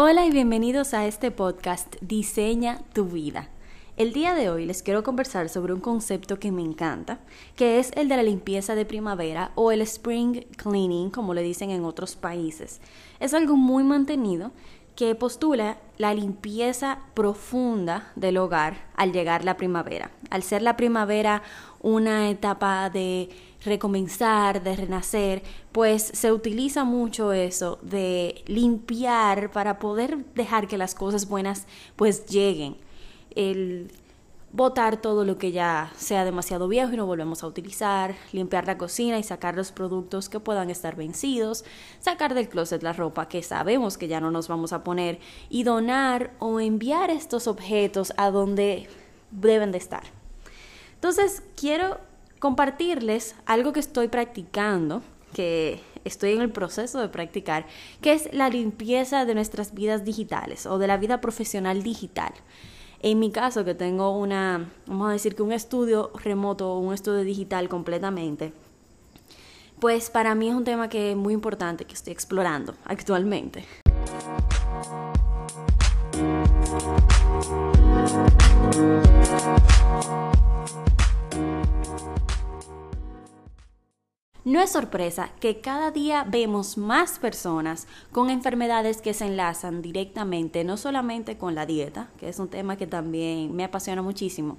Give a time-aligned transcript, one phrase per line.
[0.00, 3.48] Hola y bienvenidos a este podcast Diseña tu vida.
[3.96, 7.18] El día de hoy les quiero conversar sobre un concepto que me encanta,
[7.56, 11.70] que es el de la limpieza de primavera o el spring cleaning, como le dicen
[11.70, 12.80] en otros países.
[13.18, 14.52] Es algo muy mantenido
[14.98, 20.10] que postula la limpieza profunda del hogar al llegar la primavera.
[20.28, 21.44] Al ser la primavera
[21.80, 23.28] una etapa de
[23.64, 30.96] recomenzar, de renacer, pues se utiliza mucho eso de limpiar para poder dejar que las
[30.96, 32.76] cosas buenas pues lleguen.
[33.36, 33.92] El
[34.52, 38.78] botar todo lo que ya sea demasiado viejo y no volvemos a utilizar, limpiar la
[38.78, 41.64] cocina y sacar los productos que puedan estar vencidos,
[42.00, 45.18] sacar del closet la ropa que sabemos que ya no nos vamos a poner
[45.50, 48.88] y donar o enviar estos objetos a donde
[49.30, 50.04] deben de estar.
[50.94, 51.98] Entonces, quiero
[52.38, 55.02] compartirles algo que estoy practicando,
[55.34, 57.66] que estoy en el proceso de practicar,
[58.00, 62.32] que es la limpieza de nuestras vidas digitales o de la vida profesional digital.
[63.00, 67.22] En mi caso, que tengo una, vamos a decir que un estudio remoto, un estudio
[67.22, 68.52] digital completamente,
[69.78, 73.64] pues para mí es un tema que es muy importante, que estoy explorando actualmente.
[84.48, 90.64] No es sorpresa que cada día vemos más personas con enfermedades que se enlazan directamente,
[90.64, 94.56] no solamente con la dieta, que es un tema que también me apasiona muchísimo,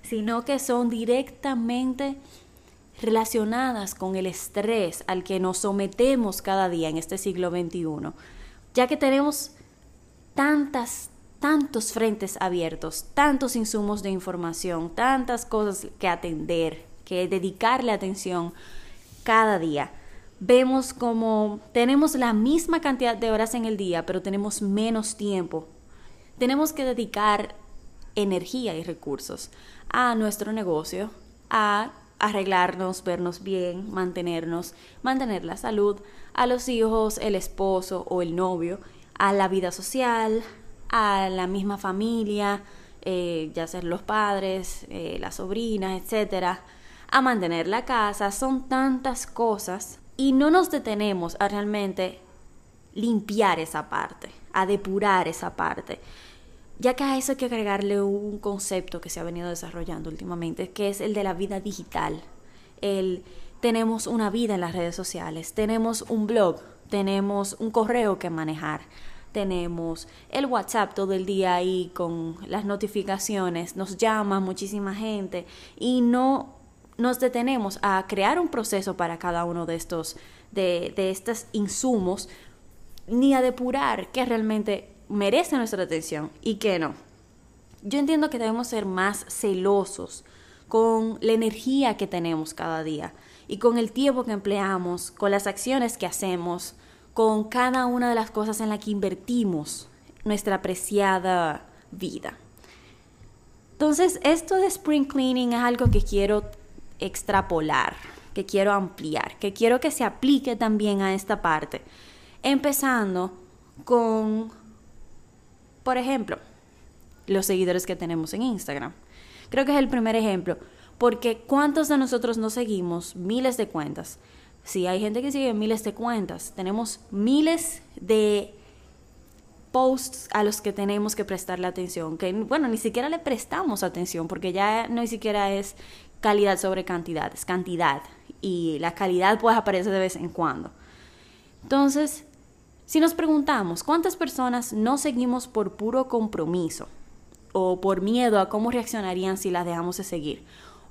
[0.00, 2.16] sino que son directamente
[3.02, 8.14] relacionadas con el estrés al que nos sometemos cada día en este siglo XXI,
[8.72, 9.50] ya que tenemos
[10.34, 18.54] tantas, tantos frentes abiertos, tantos insumos de información, tantas cosas que atender, que dedicarle atención
[19.26, 19.90] cada día.
[20.38, 25.66] Vemos como tenemos la misma cantidad de horas en el día, pero tenemos menos tiempo.
[26.38, 27.56] Tenemos que dedicar
[28.14, 29.50] energía y recursos
[29.88, 31.10] a nuestro negocio,
[31.50, 35.96] a arreglarnos, vernos bien, mantenernos, mantener la salud,
[36.32, 38.78] a los hijos, el esposo o el novio,
[39.18, 40.42] a la vida social,
[40.88, 42.62] a la misma familia,
[43.02, 46.62] eh, ya ser los padres, eh, las sobrinas, etcétera,
[47.08, 52.20] a mantener la casa, son tantas cosas y no nos detenemos a realmente
[52.94, 56.00] limpiar esa parte, a depurar esa parte.
[56.78, 60.70] Ya que a eso hay que agregarle un concepto que se ha venido desarrollando últimamente,
[60.70, 62.22] que es el de la vida digital.
[62.80, 63.24] El
[63.60, 68.82] tenemos una vida en las redes sociales, tenemos un blog, tenemos un correo que manejar,
[69.32, 75.46] tenemos el WhatsApp todo el día ahí con las notificaciones, nos llama muchísima gente
[75.78, 76.55] y no
[76.98, 80.16] nos detenemos a crear un proceso para cada uno de estos,
[80.52, 82.28] de, de estos insumos,
[83.06, 86.94] ni a depurar qué realmente merece nuestra atención y qué no.
[87.82, 90.24] Yo entiendo que debemos ser más celosos
[90.68, 93.12] con la energía que tenemos cada día
[93.46, 96.74] y con el tiempo que empleamos, con las acciones que hacemos,
[97.14, 99.88] con cada una de las cosas en las que invertimos
[100.24, 102.36] nuestra apreciada vida.
[103.72, 106.44] Entonces, esto de spring cleaning es algo que quiero
[106.98, 107.96] extrapolar,
[108.34, 111.82] que quiero ampliar, que quiero que se aplique también a esta parte.
[112.42, 113.32] Empezando
[113.84, 114.50] con,
[115.82, 116.38] por ejemplo,
[117.26, 118.92] los seguidores que tenemos en Instagram.
[119.50, 120.58] Creo que es el primer ejemplo,
[120.98, 124.18] porque ¿cuántos de nosotros no seguimos miles de cuentas?
[124.64, 128.52] Si hay gente que sigue miles de cuentas, tenemos miles de
[129.70, 134.26] posts a los que tenemos que prestarle atención, que bueno, ni siquiera le prestamos atención
[134.26, 135.76] porque ya no ni siquiera es
[136.20, 138.02] calidad sobre cantidad, es cantidad
[138.40, 140.70] y la calidad pues aparece de vez en cuando.
[141.62, 142.24] Entonces,
[142.86, 146.88] si nos preguntamos cuántas personas no seguimos por puro compromiso
[147.52, 150.44] o por miedo a cómo reaccionarían si las dejamos de seguir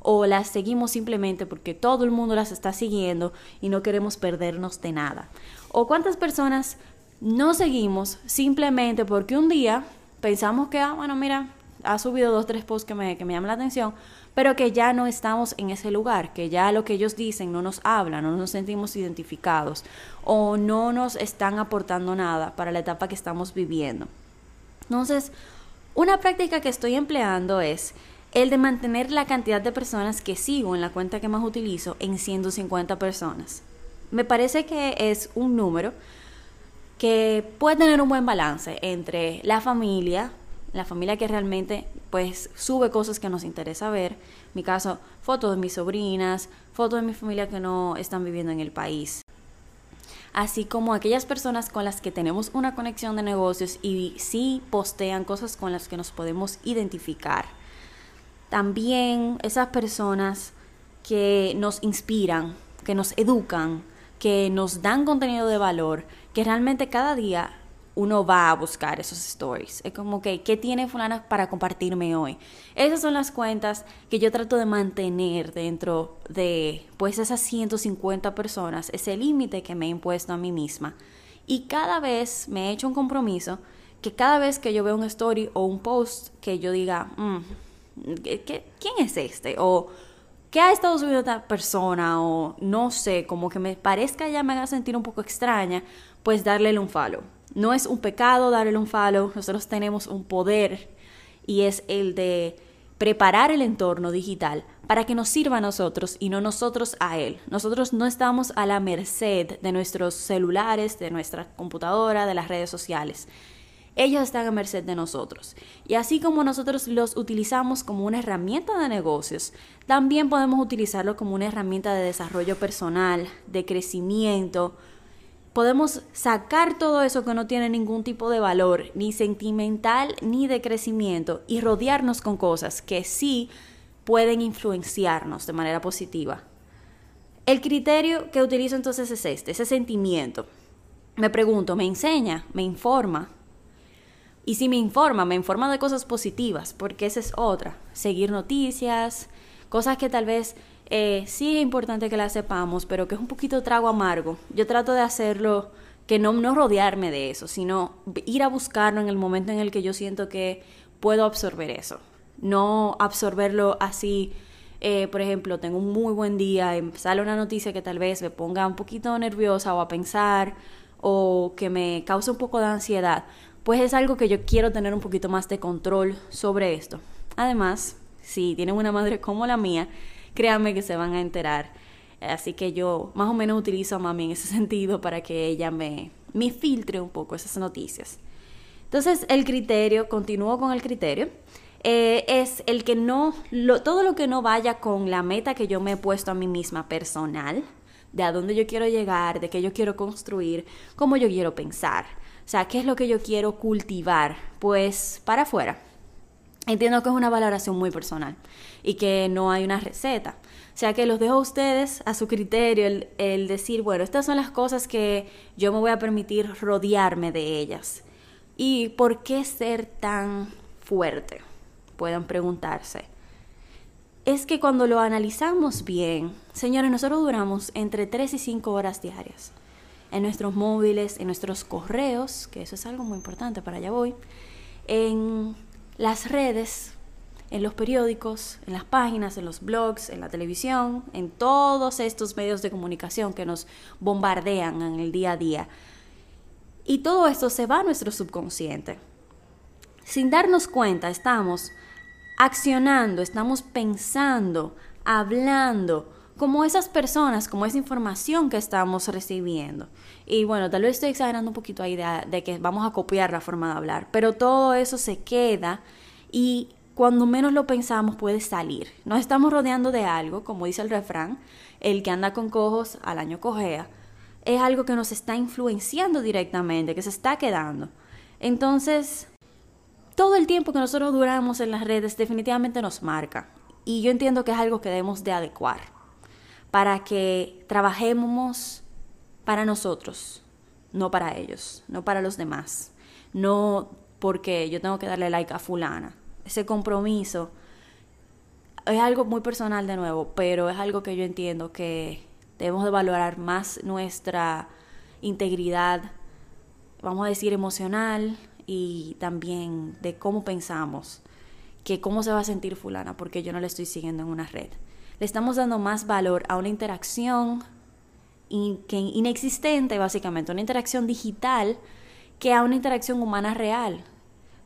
[0.07, 4.79] o las seguimos simplemente porque todo el mundo las está siguiendo y no queremos perdernos
[4.81, 5.29] de nada.
[5.71, 6.77] O cuántas personas
[7.21, 9.83] no seguimos simplemente porque un día
[10.21, 11.47] pensamos que, ah, bueno, mira,
[11.83, 13.95] ha subido dos, tres posts que me, que me llaman la atención,
[14.35, 17.61] pero que ya no estamos en ese lugar, que ya lo que ellos dicen no
[17.61, 19.83] nos habla, no nos sentimos identificados
[20.23, 24.07] o no nos están aportando nada para la etapa que estamos viviendo.
[24.83, 25.31] Entonces,
[25.95, 27.93] una práctica que estoy empleando es
[28.33, 31.95] el de mantener la cantidad de personas que sigo en la cuenta que más utilizo
[31.99, 33.63] en 150 personas.
[34.11, 35.93] Me parece que es un número
[36.97, 40.31] que puede tener un buen balance entre la familia,
[40.75, 44.11] la familia que realmente pues sube cosas que nos interesa ver.
[44.11, 44.19] En
[44.53, 48.59] mi caso, fotos de mis sobrinas, fotos de mi familia que no están viviendo en
[48.59, 49.21] el país.
[50.33, 55.23] así como aquellas personas con las que tenemos una conexión de negocios y sí postean
[55.23, 57.45] cosas con las que nos podemos identificar.
[58.49, 60.51] También esas personas
[61.07, 63.81] que nos inspiran, que nos educan,
[64.19, 67.51] que nos dan contenido de valor, que realmente cada día
[67.95, 69.81] uno va a buscar esos stories.
[69.83, 72.37] Es como que, ¿qué tiene fulana para compartirme hoy?
[72.75, 78.89] Esas son las cuentas que yo trato de mantener dentro de, pues, esas 150 personas,
[78.93, 80.95] ese límite que me he impuesto a mí misma.
[81.47, 83.59] Y cada vez me he hecho un compromiso
[84.01, 87.37] que cada vez que yo veo un story o un post que yo diga, mm,
[88.43, 89.55] quién es este?
[89.57, 89.87] O
[90.51, 92.21] ¿qué ha estado subiendo esta persona?
[92.21, 95.83] O no sé, como que me parezca ya me haga sentir un poco extraña,
[96.23, 97.21] pues darle un follow
[97.55, 100.89] no es un pecado darle un follow, nosotros tenemos un poder
[101.47, 102.57] y es el de
[102.97, 107.39] preparar el entorno digital para que nos sirva a nosotros y no nosotros a él.
[107.49, 112.69] Nosotros no estamos a la merced de nuestros celulares, de nuestra computadora, de las redes
[112.69, 113.27] sociales.
[113.97, 115.55] Ellos están a merced de nosotros.
[115.87, 119.53] Y así como nosotros los utilizamos como una herramienta de negocios,
[119.85, 124.75] también podemos utilizarlo como una herramienta de desarrollo personal, de crecimiento,
[125.55, 130.59] podemos sacar todo eso que no tiene ningún tipo de valor, ni sentimental ni de
[130.59, 133.49] crecimiento, y rodearnos con cosas que sí
[134.03, 136.43] pueden influenciarnos de manera positiva.
[137.45, 140.45] El criterio que utilizo entonces es este, ese sentimiento.
[141.15, 142.45] Me pregunto, ¿me enseña?
[142.51, 143.29] ¿Me informa?
[144.43, 147.77] Y si me informa, me informa de cosas positivas, porque esa es otra.
[147.93, 149.29] Seguir noticias,
[149.69, 153.27] cosas que tal vez eh, sí es importante que la sepamos, pero que es un
[153.27, 154.37] poquito trago amargo.
[154.53, 155.71] Yo trato de hacerlo,
[156.07, 157.93] que no, no rodearme de eso, sino
[158.25, 160.63] ir a buscarlo en el momento en el que yo siento que
[160.99, 161.99] puedo absorber eso.
[162.39, 164.33] No absorberlo así,
[164.81, 168.21] eh, por ejemplo, tengo un muy buen día y sale una noticia que tal vez
[168.21, 170.55] me ponga un poquito nerviosa o a pensar
[171.01, 173.25] o que me cause un poco de ansiedad,
[173.63, 176.99] pues es algo que yo quiero tener un poquito más de control sobre esto.
[177.35, 179.87] Además, si tienen una madre como la mía,
[180.35, 181.73] créanme que se van a enterar.
[182.21, 185.71] Así que yo más o menos utilizo a mami en ese sentido para que ella
[185.71, 188.19] me, me filtre un poco esas noticias.
[188.83, 191.29] Entonces el criterio, continúo con el criterio,
[191.83, 193.35] eh, es el que no,
[193.83, 196.47] todo lo que no vaya con la meta que yo me he puesto a mí
[196.47, 197.63] misma personal,
[198.11, 200.65] de a dónde yo quiero llegar, de qué yo quiero construir,
[200.95, 202.05] cómo yo quiero pensar.
[202.45, 205.79] O sea, qué es lo que yo quiero cultivar, pues para afuera.
[206.67, 208.35] Entiendo que es una valoración muy personal
[208.81, 210.35] y que no hay una receta.
[210.73, 214.35] O sea que los dejo a ustedes a su criterio el, decir, bueno, estas son
[214.35, 218.03] las cosas que yo me voy a permitir rodearme de ellas.
[218.57, 220.51] ¿Y por qué ser tan
[220.81, 221.41] fuerte?
[221.97, 223.05] Pueden preguntarse.
[224.25, 229.51] Es que cuando lo analizamos bien, señores, nosotros duramos entre 3 y 5 horas diarias
[230.11, 234.15] en nuestros móviles, en nuestros correos, que eso es algo muy importante, para allá voy,
[234.87, 235.55] en
[235.97, 236.93] las redes,
[237.51, 242.35] en los periódicos, en las páginas, en los blogs, en la televisión, en todos estos
[242.35, 243.67] medios de comunicación que nos
[243.99, 245.67] bombardean en el día a día.
[246.85, 248.99] Y todo esto se va a nuestro subconsciente.
[250.03, 251.71] Sin darnos cuenta, estamos
[252.37, 259.87] accionando, estamos pensando, hablando, como esas personas, como esa información que estamos recibiendo.
[260.25, 263.31] Y bueno, tal vez estoy exagerando un poquito ahí de, de que vamos a copiar
[263.31, 265.81] la forma de hablar, pero todo eso se queda
[266.31, 268.87] y cuando menos lo pensamos puede salir.
[269.05, 271.39] Nos estamos rodeando de algo, como dice el refrán,
[271.79, 273.87] el que anda con cojos al año cojea.
[274.43, 277.89] Es algo que nos está influenciando directamente, que se está quedando.
[278.39, 279.27] Entonces,
[280.15, 283.49] todo el tiempo que nosotros duramos en las redes definitivamente nos marca.
[283.85, 285.94] Y yo entiendo que es algo que debemos de adecuar
[286.75, 288.83] para que trabajemos
[289.45, 290.43] para nosotros,
[290.91, 292.91] no para ellos, no para los demás,
[293.31, 296.17] no porque yo tengo que darle like a fulana.
[296.43, 297.49] Ese compromiso
[298.85, 302.27] es algo muy personal de nuevo, pero es algo que yo entiendo que
[302.59, 304.67] debemos de valorar más nuestra
[305.21, 306.11] integridad,
[307.01, 311.21] vamos a decir, emocional y también de cómo pensamos,
[311.85, 314.45] que cómo se va a sentir fulana porque yo no le estoy siguiendo en una
[314.47, 314.71] red
[315.19, 317.63] le estamos dando más valor a una interacción
[318.49, 321.77] inexistente, básicamente, una interacción digital,
[322.39, 324.03] que a una interacción humana real.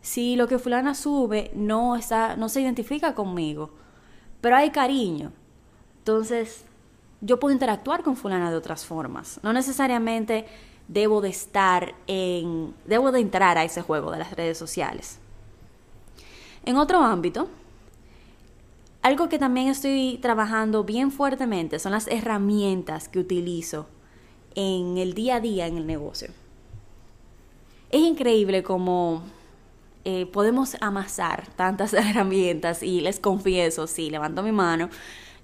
[0.02, 3.72] Si lo que fulana sube no, está, no se identifica conmigo,
[4.42, 5.32] pero hay cariño,
[6.00, 6.66] entonces
[7.22, 9.40] yo puedo interactuar con fulana de otras formas.
[9.44, 10.46] No necesariamente
[10.88, 15.20] debo de estar en, debo de entrar a ese juego de las redes sociales.
[16.66, 17.48] En otro ámbito,
[19.02, 23.88] algo que también estoy trabajando bien fuertemente son las herramientas que utilizo
[24.56, 26.30] en el día a día en el negocio.
[27.92, 29.24] Es increíble cómo
[30.06, 34.90] eh, podemos amasar tantas herramientas y les confieso, sí, levanto mi mano,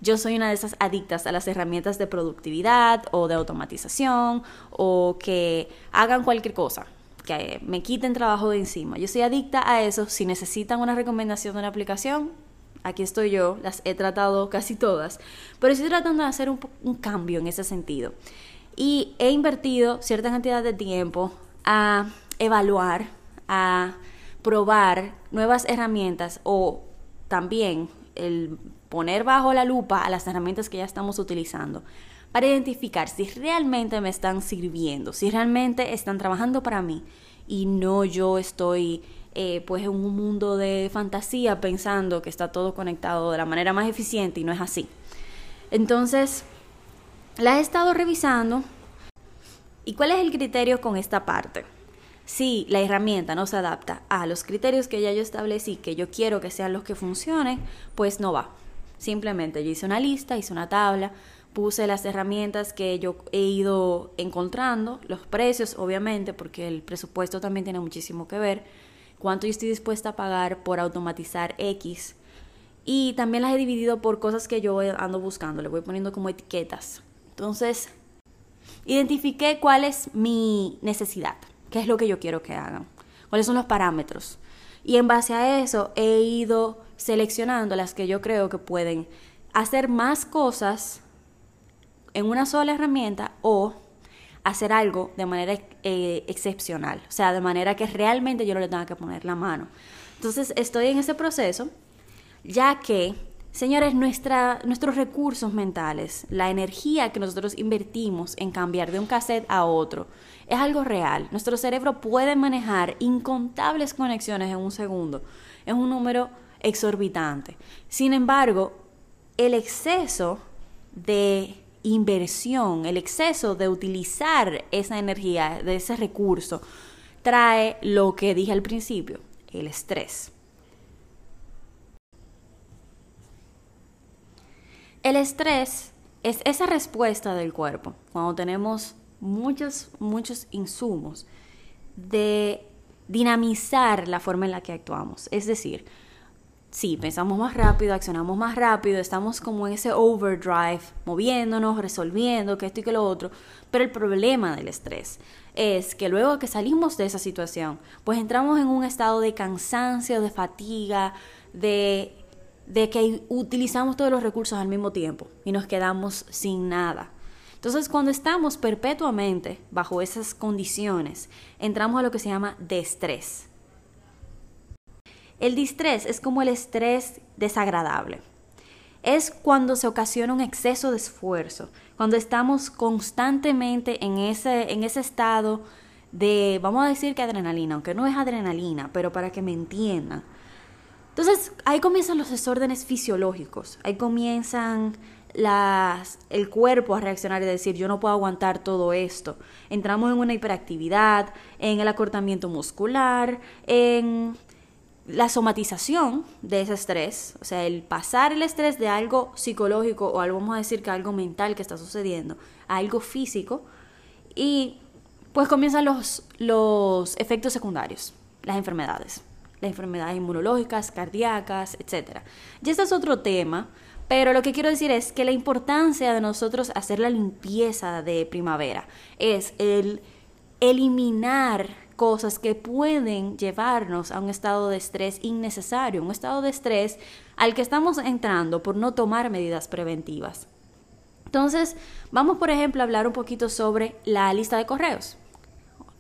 [0.02, 5.18] yo soy una de esas adictas a las herramientas de productividad o de automatización o
[5.20, 6.86] que hagan cualquier cosa,
[7.26, 8.98] que me quiten trabajo de encima.
[8.98, 10.08] Yo soy adicta a eso.
[10.08, 12.32] Si necesitan una recomendación de una aplicación,
[12.86, 15.20] aquí estoy yo, las he tratado casi todas,
[15.60, 18.14] pero estoy tratando de hacer un, cambio en ese sentido.
[18.76, 23.08] Y he invertido cierta cantidad de tiempo a evaluar,
[23.48, 23.96] a
[24.44, 26.84] probar nuevas herramientas o
[27.28, 31.84] también el poner bajo la lupa a las herramientas que ya estamos utilizando
[32.32, 37.04] para identificar si realmente me están sirviendo, si realmente están trabajando para mí
[37.48, 39.02] y no yo estoy
[39.36, 43.74] eh, pues en un mundo de fantasía pensando que está todo conectado de la manera
[43.74, 44.88] más eficiente y no es así.
[45.72, 46.44] Entonces,
[47.38, 48.64] la he estado revisando.
[49.84, 51.66] ¿Y cuál es el criterio con esta parte?
[52.26, 56.10] Si la herramienta no se adapta a los criterios que ya yo establecí, que yo
[56.10, 57.60] quiero que sean los que funcionen,
[57.94, 58.50] pues no va.
[58.98, 61.12] Simplemente yo hice una lista, hice una tabla,
[61.54, 67.64] puse las herramientas que yo he ido encontrando, los precios obviamente, porque el presupuesto también
[67.64, 68.64] tiene muchísimo que ver,
[69.20, 72.16] cuánto yo estoy dispuesta a pagar por automatizar X.
[72.86, 76.30] Y también las he dividido por cosas que yo ando buscando, le voy poniendo como
[76.30, 77.02] etiquetas.
[77.32, 77.90] Entonces,
[78.86, 81.36] identifiqué cuál es mi necesidad
[81.76, 82.88] qué es lo que yo quiero que hagan,
[83.30, 84.38] cuáles son los parámetros.
[84.86, 89.10] Y en base a eso he ido seleccionando las que yo creo que pueden
[89.52, 91.02] hacer más cosas
[92.14, 93.74] en una sola herramienta o
[94.46, 98.70] hacer algo de manera eh, excepcional, o sea, de manera que realmente yo no le
[98.70, 99.68] tenga que poner la mano.
[100.16, 101.70] Entonces estoy en ese proceso,
[102.44, 103.16] ya que
[103.56, 109.46] Señores, nuestra, nuestros recursos mentales, la energía que nosotros invertimos en cambiar de un cassette
[109.48, 110.08] a otro,
[110.48, 111.30] es algo real.
[111.32, 115.22] Nuestro cerebro puede manejar incontables conexiones en un segundo.
[115.66, 117.56] Es un número exorbitante.
[117.88, 118.74] Sin embargo,
[119.38, 120.40] el exceso
[120.94, 121.56] de
[121.86, 126.62] inversión, el exceso de utilizar esa energía, de ese recurso,
[127.22, 129.20] trae lo que dije al principio,
[129.52, 130.32] el estrés.
[135.04, 135.92] El estrés
[136.24, 141.28] es esa respuesta del cuerpo cuando tenemos muchos, muchos insumos
[141.96, 142.66] de
[143.08, 145.30] dinamizar la forma en la que actuamos.
[145.32, 145.86] Es decir,
[146.76, 152.66] sí, pensamos más rápido, accionamos más rápido, estamos como en ese overdrive, moviéndonos, resolviendo, que
[152.66, 153.32] esto y que lo otro.
[153.72, 155.20] Pero el problema del estrés
[155.54, 160.22] es que luego que salimos de esa situación, pues entramos en un estado de cansancio,
[160.22, 161.14] de fatiga,
[161.54, 162.14] de
[162.68, 167.12] de que utilizamos todos los recursos al mismo tiempo y nos quedamos sin nada.
[167.54, 171.30] Entonces, cuando estamos perpetuamente bajo esas condiciones,
[171.60, 173.50] entramos a lo que se llama destrés.
[175.40, 178.22] El distrés es como el estrés desagradable.
[179.04, 185.00] Es cuando se ocasiona un exceso de esfuerzo, cuando estamos constantemente en ese, en ese
[185.00, 185.62] estado
[186.12, 190.24] de, vamos a decir que adrenalina, aunque no es adrenalina, pero para que me entiendan,
[191.10, 194.98] entonces ahí comienzan los desórdenes fisiológicos, ahí comienzan
[195.34, 199.38] las, el cuerpo a reaccionar y decir yo no puedo aguantar todo esto.
[199.70, 204.36] Entramos en una hiperactividad, en el acortamiento muscular, en
[205.08, 210.20] la somatización de ese estrés, o sea, el pasar el estrés de algo psicológico o
[210.20, 213.64] algo, vamos a decir que algo mental que está sucediendo a algo físico
[214.34, 214.80] y
[215.32, 219.22] pues comienzan los, los efectos secundarios, las enfermedades
[219.62, 222.20] las enfermedades inmunológicas, cardíacas, etc.
[222.64, 223.70] Y este es otro tema,
[224.08, 228.26] pero lo que quiero decir es que la importancia de nosotros hacer la limpieza de
[228.26, 230.02] primavera es el
[230.60, 236.98] eliminar cosas que pueden llevarnos a un estado de estrés innecesario, un estado de estrés
[237.36, 240.48] al que estamos entrando por no tomar medidas preventivas.
[241.26, 241.76] Entonces,
[242.12, 245.18] vamos por ejemplo a hablar un poquito sobre la lista de correos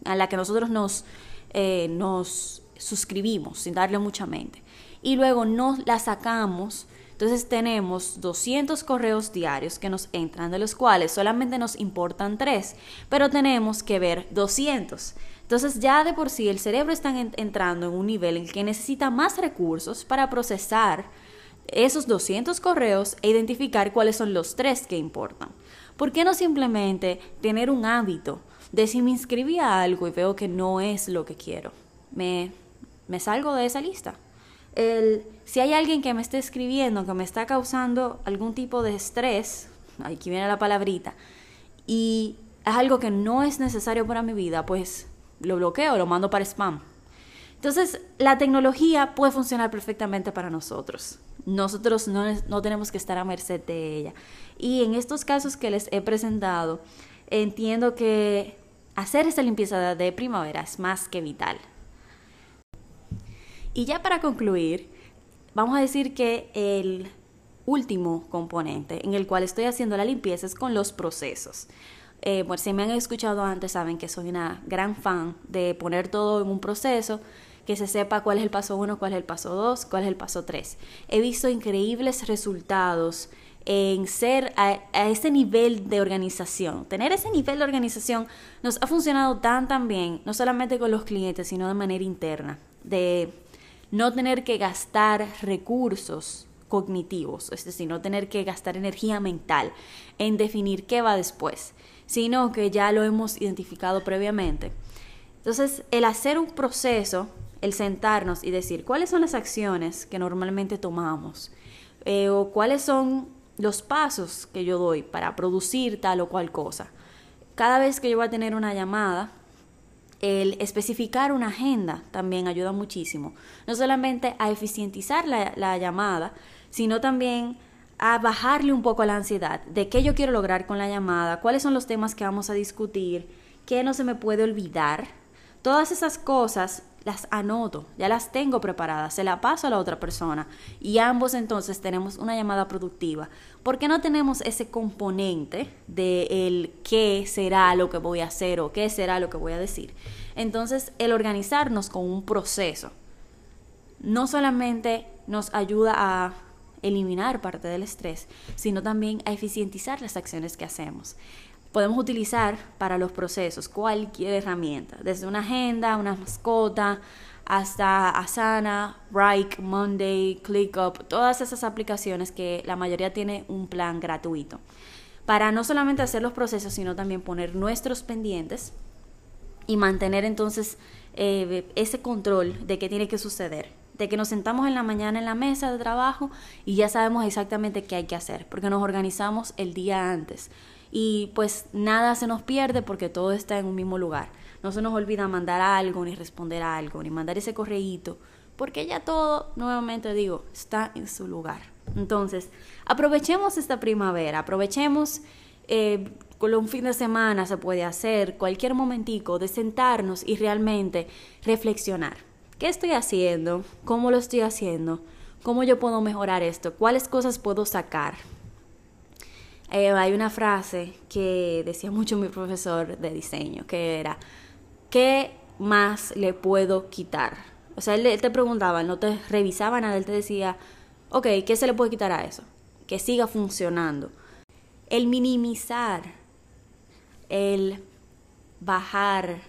[0.05, 1.03] a la que nosotros nos,
[1.51, 4.61] eh, nos suscribimos sin darle mucha mente.
[5.01, 6.87] Y luego no la sacamos.
[7.11, 12.75] Entonces tenemos 200 correos diarios que nos entran, de los cuales solamente nos importan 3,
[13.09, 15.15] pero tenemos que ver 200.
[15.45, 18.63] Entonces ya de por sí el cerebro está entrando en un nivel en el que
[18.63, 21.05] necesita más recursos para procesar
[21.67, 25.49] esos 200 correos e identificar cuáles son los 3 que importan.
[25.97, 30.35] ¿Por qué no simplemente tener un hábito de si me inscribí a algo y veo
[30.35, 31.71] que no es lo que quiero?
[32.11, 32.51] Me
[33.07, 34.15] me salgo de esa lista.
[34.75, 38.95] El, si hay alguien que me esté escribiendo, que me está causando algún tipo de
[38.95, 39.69] estrés,
[40.03, 41.13] aquí viene la palabrita,
[41.87, 42.35] y
[42.65, 45.07] es algo que no es necesario para mi vida, pues
[45.39, 46.81] lo bloqueo, lo mando para spam.
[47.55, 51.19] Entonces, la tecnología puede funcionar perfectamente para nosotros.
[51.45, 54.13] Nosotros no, no, tenemos que estar a merced de ella.
[54.57, 56.81] Y en estos casos que les he presentado,
[57.27, 58.55] entiendo que
[58.95, 61.57] hacer esta limpieza de primavera es más que vital.
[63.73, 64.89] Y ya para concluir,
[65.53, 67.11] vamos a decir que el
[67.65, 71.67] último componente en el cual estoy haciendo la limpieza es con los procesos.
[72.27, 76.07] Eh, bueno, si me han escuchado antes, saben que soy una gran fan de poner
[76.07, 77.21] todo en un proceso,
[77.67, 80.09] que se sepa cuál es el paso 1, cuál es el paso 2, cuál es
[80.09, 80.77] el paso 3.
[81.07, 83.29] He visto increíbles resultados
[83.65, 86.85] en ser a, ese nivel de organización.
[86.85, 88.27] Tener ese nivel de organización
[88.63, 92.57] nos ha funcionado tan tan bien, no solamente con los clientes, sino de manera interna,
[92.83, 93.31] de
[93.91, 99.71] no tener que gastar recursos cognitivos, es decir, no tener que gastar energía mental
[100.17, 101.73] en definir qué va después,
[102.05, 104.71] sino que ya lo hemos identificado previamente.
[105.37, 107.27] Entonces, el hacer un proceso,
[107.61, 111.51] el sentarnos y decir cuáles son las acciones que normalmente tomamos
[112.05, 116.87] eh, o cuáles son los pasos que yo doy para producir tal o cual cosa.
[117.55, 119.31] Cada vez que yo voy a tener una llamada,
[120.21, 123.33] el especificar una agenda también ayuda muchísimo.
[123.67, 126.33] No solamente a eficientizar la, la llamada,
[126.69, 127.57] sino también
[127.97, 131.63] a bajarle un poco la ansiedad de qué yo quiero lograr con la llamada, cuáles
[131.63, 133.27] son los temas que vamos a discutir,
[133.65, 135.07] qué no se me puede olvidar.
[135.61, 139.99] Todas esas cosas las anoto, ya las tengo preparadas, se la paso a la otra
[139.99, 140.47] persona
[140.79, 143.29] y ambos entonces tenemos una llamada productiva.
[143.63, 148.59] ¿Por qué no tenemos ese componente de el qué será lo que voy a hacer
[148.59, 149.93] o qué será lo que voy a decir?
[150.35, 152.91] Entonces, el organizarnos con un proceso
[153.99, 156.33] no solamente nos ayuda a
[156.87, 161.15] eliminar parte del estrés, sino también a eficientizar las acciones que hacemos
[161.75, 167.01] podemos utilizar para los procesos cualquier herramienta, desde una agenda, una mascota,
[167.45, 174.59] hasta Asana, Wrike, Monday, ClickUp, todas esas aplicaciones que la mayoría tiene un plan gratuito.
[175.25, 178.71] Para no solamente hacer los procesos, sino también poner nuestros pendientes
[179.67, 180.77] y mantener entonces
[181.13, 183.84] eh, ese control de qué tiene que suceder.
[183.97, 186.29] De que nos sentamos en la mañana en la mesa de trabajo
[186.65, 190.51] y ya sabemos exactamente qué hay que hacer, porque nos organizamos el día antes
[190.91, 194.29] y pues nada se nos pierde porque todo está en un mismo lugar.
[194.63, 198.17] No se nos olvida mandar algo, ni responder algo, ni mandar ese correíto,
[198.55, 201.61] porque ya todo, nuevamente digo, está en su lugar.
[201.95, 202.49] Entonces,
[202.85, 205.21] aprovechemos esta primavera, aprovechemos
[205.67, 211.07] eh, con un fin de semana se puede hacer, cualquier momentico de sentarnos y realmente
[211.43, 212.17] reflexionar.
[212.59, 213.65] ¿Qué estoy haciendo?
[213.83, 215.01] ¿Cómo lo estoy haciendo?
[215.43, 216.73] ¿Cómo yo puedo mejorar esto?
[216.73, 218.15] ¿Cuáles cosas puedo sacar?
[219.71, 224.17] Eh, hay una frase que decía mucho mi profesor de diseño, que era,
[224.89, 227.35] ¿qué más le puedo quitar?
[227.75, 230.55] O sea, él, te preguntaba, no te revisaba nada, él te decía,
[231.09, 232.43] ok, ¿qué se le puede quitar a eso?
[232.87, 234.11] Que siga funcionando.
[234.87, 236.03] El minimizar,
[237.27, 237.83] el
[238.61, 239.41] bajar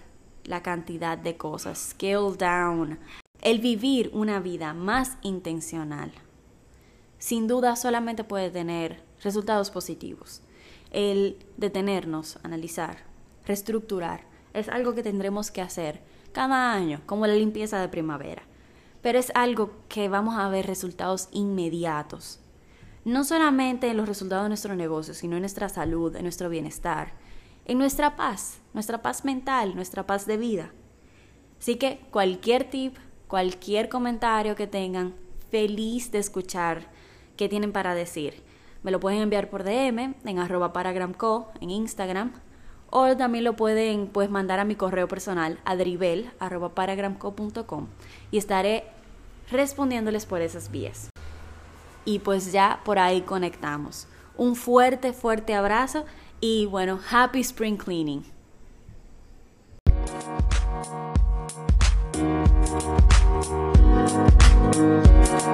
[0.47, 2.97] la cantidad de cosas, scale down,
[3.41, 6.11] el vivir una vida más intencional,
[7.19, 10.41] sin duda solamente puede tener resultados positivos.
[10.91, 12.99] El detenernos, analizar,
[13.45, 14.21] reestructurar,
[14.53, 18.43] es algo que tendremos que hacer cada año, como la limpieza de primavera.
[19.01, 22.39] Pero es algo que vamos a ver resultados inmediatos.
[23.05, 27.13] No solamente en los resultados de nuestro negocio, sino en nuestra salud, en nuestro bienestar,
[27.65, 30.71] en nuestra paz, nuestra paz mental, nuestra paz de vida.
[31.59, 32.95] Así que cualquier tip,
[33.27, 35.15] cualquier comentario que tengan,
[35.49, 36.87] feliz de escuchar
[37.37, 38.43] qué tienen para decir.
[38.83, 42.33] Me lo pueden enviar por DM en arroba paragramco en Instagram
[42.91, 46.71] o también lo pueden pues mandar a mi correo personal adribel arroba
[48.29, 48.83] y estaré
[49.49, 51.09] respondiéndoles por esas vías.
[52.05, 54.07] Y pues ya por ahí conectamos.
[54.37, 56.05] Un fuerte, fuerte abrazo
[56.39, 58.36] y bueno, happy spring cleaning.
[64.77, 65.46] Música